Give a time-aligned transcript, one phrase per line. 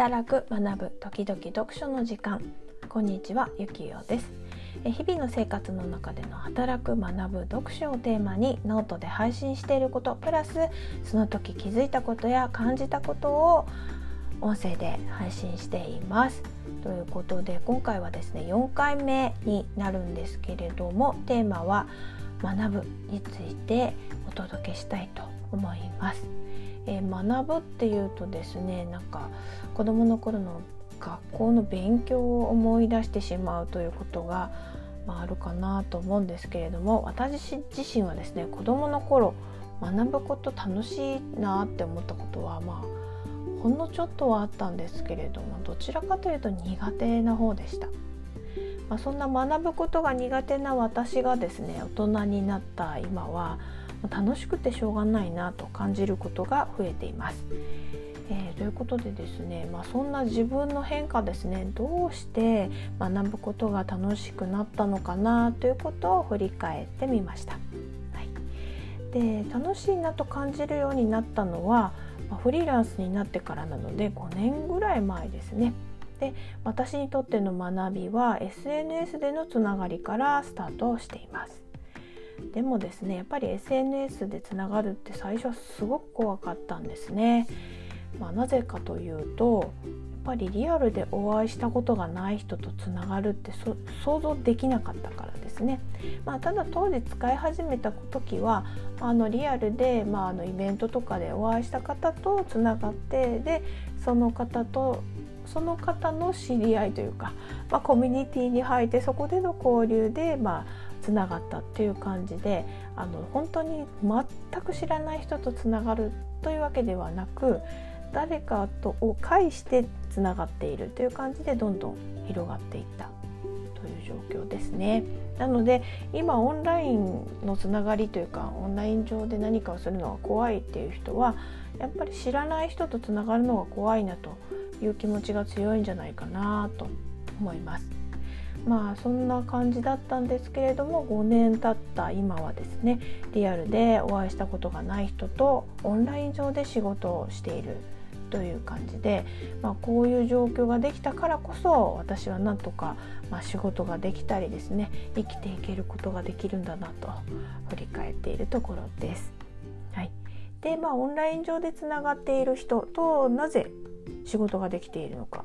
[0.00, 2.40] 働く学ぶ時々読書の時間。
[2.88, 4.32] こんにちはゆきよです。
[4.82, 10.58] 日々の生活の中での働く学ぶ読書をテーマにノートで配信していることプラス
[11.04, 13.68] その時気づいたことや感じたことを
[14.40, 16.42] 音声で配信しています。
[16.82, 21.86] ということで今回はですね4回目になるんですけれどもテーマは
[22.42, 23.92] 学ぶについて
[24.26, 26.39] お届けしたいと思います。
[26.86, 29.28] えー、学ぶっていうとですねなんか
[29.74, 30.60] 子どもの頃の
[30.98, 34.50] 学校の勉強を思い出してしまうということが、
[35.06, 39.34] まあ、あるかなと思うんですけれども私自身はですね子どもの頃
[39.80, 43.00] 学ぶこと楽しいなって思ったことはまあ
[43.62, 47.88] ほんのちょっとはあったんですけれどもどちらかというと苦手な方でした。
[48.88, 53.60] まあ、そんな学ぶことが苦手な私がですね大人になった今は
[54.08, 57.44] 楽しくてしょうがないなと感じることが増えています。
[58.30, 67.54] えー、ということでですね、まあ、そんな自分の変化ですねどうして学ぶことが楽しくなったのかなということを振り返ってみました。
[67.54, 67.58] は
[68.22, 71.92] い、で楽しいなと感じるようになったのは、
[72.30, 75.72] まあ、フリーランスになってからなので5年ぐらい前ですね。
[76.20, 81.69] で私にとっての学びは SNS でのつながりからスタートしています。
[82.52, 87.46] でもですねやっぱり SNS でつながるって最初はすごく怖かったんですね。
[88.18, 89.88] まあ、なぜかというとや
[90.22, 93.52] っぱりリアルでお会いしたことがない人とつながるって
[94.04, 95.80] 想像できなかったからですね。
[96.24, 98.66] まあ、ただ当時使い始めた時は
[99.00, 103.62] あのリアルで、まあ、あのイベントとかでお会いした方とつながってで
[104.04, 105.02] その方と
[105.52, 107.32] その方の知り合いというか、
[107.70, 110.66] まあ、コミュニティに入ってそこでの交流で、まあ、
[111.02, 112.64] つながったっていう感じで
[112.96, 116.12] あの本当に全く知らない人とつながる
[116.42, 117.60] というわけではなく
[118.12, 121.96] 誰かとを介してつながっているという感じでどんどん
[122.26, 123.08] 広がっていった
[123.80, 125.04] という状況ですね。
[125.38, 131.34] なので今オンラインのつながりというかオンライン上で何かをするのが怖いっていう人は
[131.78, 134.36] やっぱり知らない人とつながるのが怖いなと
[134.82, 136.86] いう気持ちが強いんじゃないかなと
[137.40, 137.86] 思います。
[138.66, 143.00] まあそんな感じだったんですけれども5年経った今はですね
[143.32, 147.76] リアルでお会いしたことがない人とオンライン上で仕事をしている
[148.30, 149.24] という感じで、
[149.60, 152.96] まあ、こういう状況ができたからこそ私はなんとか、
[153.30, 157.08] まあ、仕事ができたりですね生きていけることができるんだなと
[157.70, 159.32] 振り返っているところです。
[159.92, 160.10] はい、
[160.60, 163.70] でまあオンライン上でつながっている人となぜ
[164.24, 165.44] 仕事ができているのか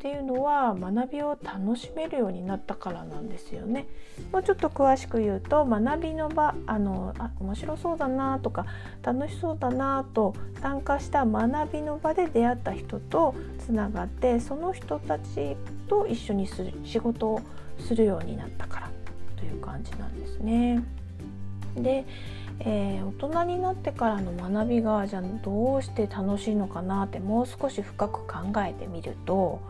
[0.00, 3.86] っていうのは学びを楽しめるようになったからなんですよね。
[4.32, 8.64] もうちょっと詳しく言うと学びの場あのあ面白そうだなとか
[9.02, 15.54] 楽しそうだなと参加した学びの場で出会った人とつながってその人たち
[15.86, 17.42] と一緒にする仕事を
[17.78, 18.90] するようになったから
[19.36, 20.82] という感じなんですね。
[21.76, 22.04] で
[22.62, 29.60] えー、大人になってからの学びがじゃあどうして楽しいのかなってもう少し深く考えてみると、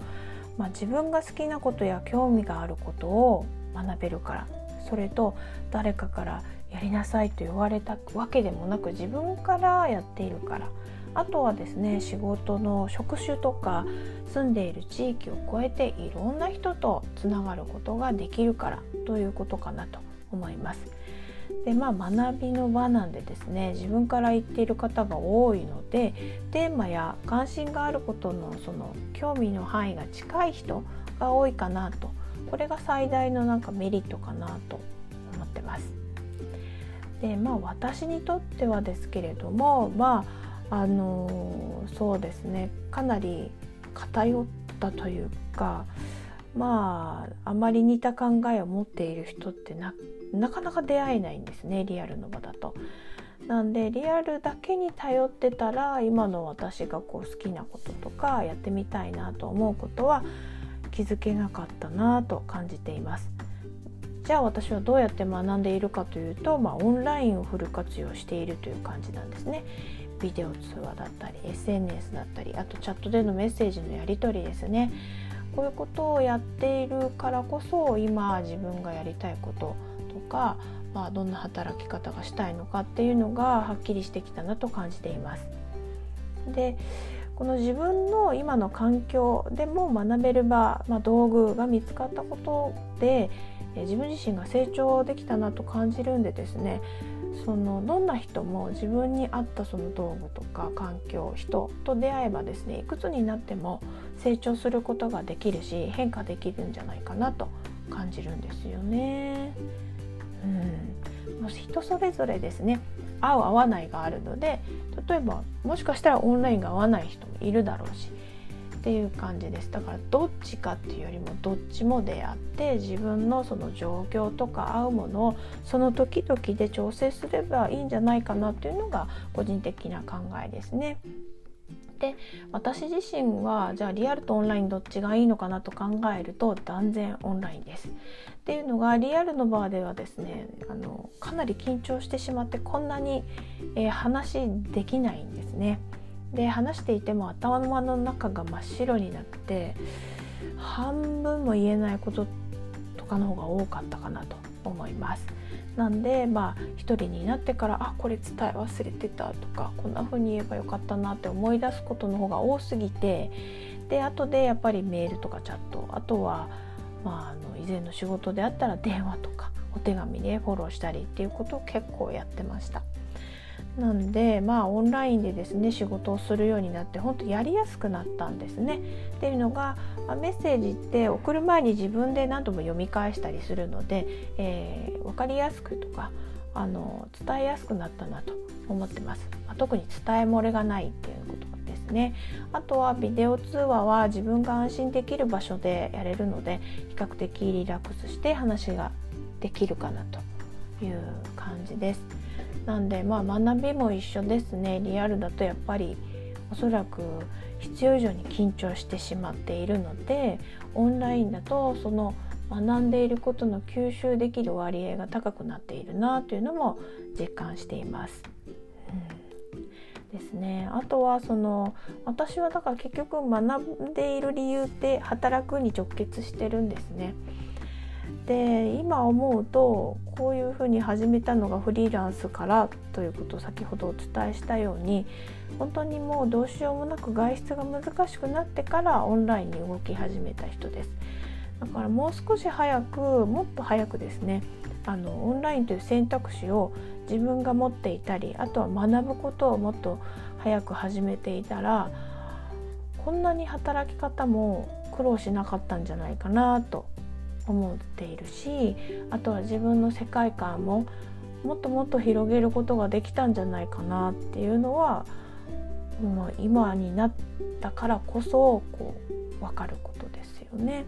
[0.58, 4.46] まあ、自分が好きなことや興味があることを学べるから
[4.88, 5.36] それと
[5.70, 10.68] 誰かからやりなさいと言われたわけでもなく自分からやっているから
[11.14, 13.86] あとはですね仕事の職種とか
[14.32, 20.00] 住んでいる地域を超えていろんな人とつながることができるからということかなと
[20.32, 20.99] 思います。
[21.64, 26.14] でまあ学びの場なんでですね自分から言っている方が多いので
[26.50, 30.82] テーマや関心があることのその興味の範囲が近い人
[31.18, 32.10] が多いかなと
[32.50, 34.80] これが最大のなんかメリットかなと
[35.34, 35.92] 思ってます。
[37.20, 40.24] でまあ私にとってはですけれどもま
[40.70, 43.50] ああのそうですねかなり
[43.92, 44.44] 偏っ
[44.78, 45.84] たというか
[46.56, 52.74] まああまり似た考えを持っている人ってなかなか出会えないんですねリアルの場だと。
[53.46, 60.22] なんでリアルだけに頼ってたら今の私がこう好きなこととかやってみたいなと思うことは
[60.92, 63.28] 気づけなかったなと感じています。
[64.24, 69.64] じゃあ私はどうやって学んでいるかというと、まあ、オンラインをフル活用しているという感じなんですね。
[70.20, 74.92] ビデオ通話だったり SNS だったりあとチャットでのメッセージのやり取りですね
[75.60, 79.76] こういうことをやっているからこそ今自分がやりたいこと
[80.08, 80.56] とか、
[80.94, 85.44] まあ、どんな働き方がしたいのかっていうのがはっきりしてきたなと感じています。
[86.54, 86.78] で
[87.36, 93.28] この自分の今の環境でも学べる場、まあ、道具が見つかったことで
[93.76, 96.80] 自分自身が成長できたなと感じるんでですね
[97.44, 103.80] そのどんな人も自分に合ったその道具とか環境人と出会えばですねいくつになっても
[104.18, 107.48] 成長することができるし変化できるんじゃないかなと
[107.90, 109.54] 感じるんですよね。
[111.40, 112.80] うん、人それぞれですね
[113.20, 114.60] 合う合わないがあるので
[115.06, 118.10] 例えばもしかしたらオンラインが合わない人もいるだろうし
[118.80, 130.98] っていう感じですだからどっちかっていうよりもどっちも出会って自分のその状況とか合うものをその時々で調整すればいいんじゃないかなっていうのが個人的な考えですね。
[131.98, 132.16] で
[132.50, 137.88] 私自身はじゃあリアルとオンラインどっちがいいのかなと考えると断然オンラインです。
[137.88, 137.90] っ
[138.46, 143.22] ていうのがリアルの場ではですねあのかなり緊張してしまってこんなに、
[143.76, 144.38] えー、話
[144.72, 145.78] できないんですね。
[146.34, 149.74] で話していても頭の中が真っ白になって
[150.56, 152.26] 半分も言えないこと
[152.96, 155.26] とかの方が多かったかなと思います。
[155.76, 163.30] なんでまあ一人になってからあこれ伝え忘れてたとかこんな風に言えばよかったなって思い出すことの方が多すぎて
[163.88, 166.48] で後でやっぱりメールとかチャットあとは、
[167.04, 172.82] まあ、あの以前の仕事であったら電話とかお手紙でフォローしたりっていうことを結構やってました。
[173.80, 178.78] なんでまあオンラインでですね仕事をするようになって本当やりやすくなったんですね。
[179.16, 184.06] っていうのがあメッセージって送る前に自分で何度も読み返したりするので、
[184.36, 186.10] えー、分かりやすくとか
[186.52, 188.34] あの伝えやすくなったなと
[188.68, 189.26] 思ってます。
[189.46, 192.14] まあ、特に伝え漏れがないっていうことですね。
[192.52, 196.60] あとはビデオ通話は自分が安心できる場所でやれるので
[196.90, 198.92] 比較的リラックスして話が
[199.40, 201.00] できるかなという
[201.34, 202.30] 感じです。
[202.70, 205.96] なんでまあ学びも一緒ですねリアルだとやっぱり
[206.52, 207.02] おそらく
[207.58, 210.38] 必要以上に緊張してしまっているので
[210.74, 212.14] オンラインだとその
[212.48, 216.78] 学んでいることの吸収できる割合が高くなっているなというのも
[217.18, 218.22] 実感しています。
[220.12, 220.68] うん、ですね。
[220.72, 221.74] あとはその
[222.04, 227.14] 私はだから結局学んでいる理由って働くに直結してるんですね。
[228.30, 235.04] で今思うとこういうふうに始めたのがフリーランスからということを先ほどお伝えしたように
[235.58, 240.90] 本当にもうどうしようもなく外出が難しくなってからオンラインに動き始めた人です。
[241.58, 244.44] だからもう少し早くもっと早くですね
[244.86, 246.72] あのオンラインという選択肢を
[247.10, 249.98] 自分が持っていたりあとは学ぶことをもっと
[250.38, 251.90] 早く始めていたら
[253.04, 256.86] こんなに働き方も苦労しなかったんじゃないかなと
[257.50, 258.76] 思っているし
[259.10, 260.86] あとは自分の世界観も
[261.44, 265.06] もっともっと広げることができたんじゃないかなっていうのは
[266.02, 267.12] もう今になっ
[267.60, 268.94] たからこそこ
[269.40, 270.84] う分かることですよね。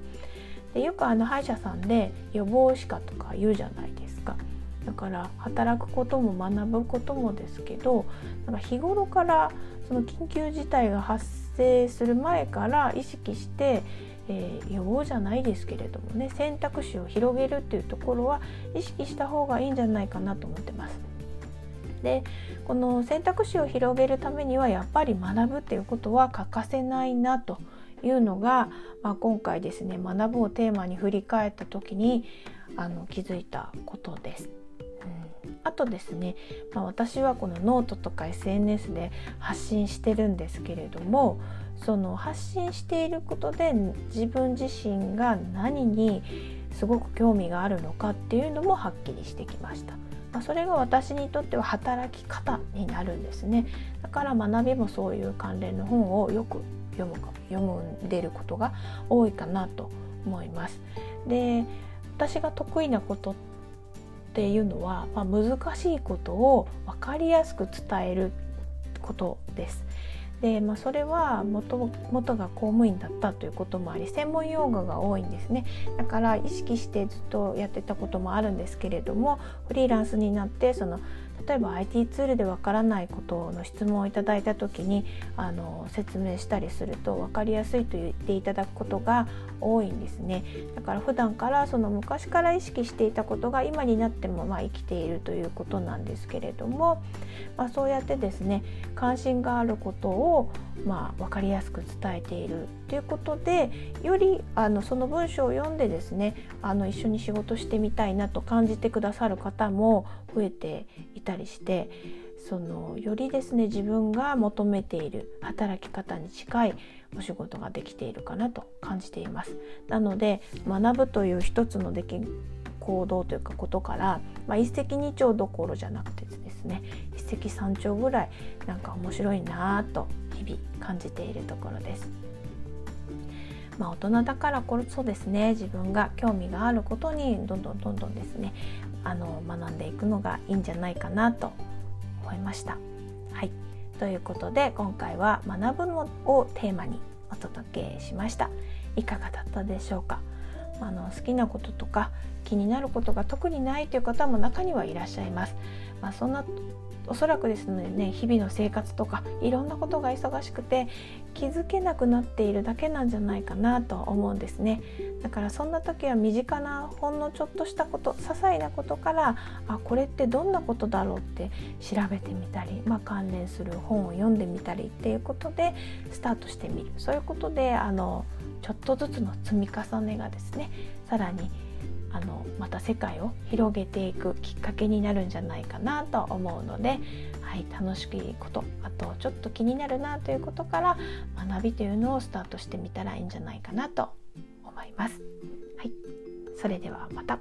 [0.74, 4.36] でよくあの歯医者さんで予防歯科とか言うじゃないですか。
[4.86, 8.04] だから働くことも学ぶこともですけど
[8.46, 9.50] なんか日頃から
[9.86, 11.24] その緊急事態が発
[11.56, 13.82] 生する前から意識して
[14.28, 18.40] えー、予防じゃないですけれどもね選択肢を広げるっていうところは
[18.74, 21.00] 意識した方がいいんじゃないかなと思ってます。
[22.02, 22.24] で
[22.64, 27.58] この選択肢を広げるためにはやっぱり学ぶっていうことは欠かせないなと
[28.02, 28.68] いうのが、
[29.02, 32.24] まあ、今回ですね学ぶをテーマに振り返った時に
[32.76, 34.48] あの気づいたことです。
[35.64, 36.36] あとですね、
[36.74, 41.40] まあ、私はこのノートとか SNS で発信してるんですけれども
[41.76, 43.72] その発信していることで
[44.08, 46.22] 自分自身が何に
[46.72, 49.94] すごく興味があるのかっていうのもはっきりしてきました。
[50.32, 53.66] まあ、それが私にとっては働き方になるんですね。
[54.00, 58.72] だから学びもそういう関連の本をよく読むか読んでることが
[59.10, 59.90] 多いかなと
[60.24, 60.80] 思います。
[61.26, 61.64] で
[62.16, 63.51] 私が得意なことって
[64.34, 68.32] ていうのは、まあ、難しいことを分かりやすく伝える
[69.00, 69.84] ことです。
[70.42, 75.64] で、まあ、それは元元が公務員だったということもあり専門用語が多いんですね
[75.96, 80.98] だから意識してずっとやってたこともあるんですけれどもフリーランスになってその
[81.46, 85.04] 例えば IT ツールでわからないことの質問をいただいた時に
[85.36, 89.26] あの説明したりすると分かりやすいと言っていただくことが
[89.60, 90.44] 多いんですね。
[90.74, 97.02] だから普段からその昔から意識していたことが今になってもま生きているということなんですけれども、
[97.56, 98.62] まあ、そうやってですね
[98.94, 100.50] 関心があることを
[100.84, 103.70] まあ分かりやすく伝えているということで
[104.02, 111.90] よりあのその文章を読んでですねあの一緒に仕事してみたいなと感じてくださる方も増えていたりして
[112.48, 116.74] そのよりですね自分が求めている働き方に近い
[117.16, 119.56] お仕事ができているかなと感じています。
[119.88, 122.20] なので学ぶという一つの出来
[122.80, 126.82] 行動というかことから、まあ、一石二鳥どころじゃなくてですね
[127.16, 128.30] 一石三鳥ぐらい
[128.66, 130.08] なんか面白いなと
[130.44, 132.08] 日々感じているところです。
[133.78, 138.52] まあ、大人だからこそですね自分が興味があることにどんどんどんどんですね
[139.02, 141.52] あの学んでいくのがいいんじゃないかなと
[142.22, 142.76] 思いました。
[143.32, 143.50] はい
[143.98, 148.50] ということで今回は「学ぶの」をテーマにお届けしました。
[148.94, 150.20] いかがだったでしょうか？
[150.80, 152.10] あの好きなこととか
[152.44, 155.54] 気になることが特にないという方も中にはいらっしゃいます。
[156.02, 156.44] まあ、そんな
[157.06, 160.88] おそらくですね日々の生活とかいろんなことが忙しくて
[161.34, 164.82] 気づけなくなっているだけなんじゃないかなと思うんですね。
[165.22, 169.36] だからそんな時は身近なほんのちょっとしたこと些細なことから
[169.68, 175.74] あこれってどんなことだろうって調べてみたり、まあ、関連する本を読んでみたりっていうことで
[176.10, 176.92] スタートしてみる。
[176.98, 178.24] そういうことであの
[178.62, 180.70] ちょっとずつの積み重ねがですね
[181.08, 181.50] さらに
[182.12, 186.98] あのまた世界を広げていくきっかけになるんじゃないかなと思うので、
[187.40, 190.98] はい、楽しいことあとちょっと気になるなということから
[191.48, 194.10] 学びというのをスタートしてみたらいいんじゃないかなと
[194.64, 195.20] 思います。
[195.78, 195.92] はい、
[196.60, 197.38] それではまた。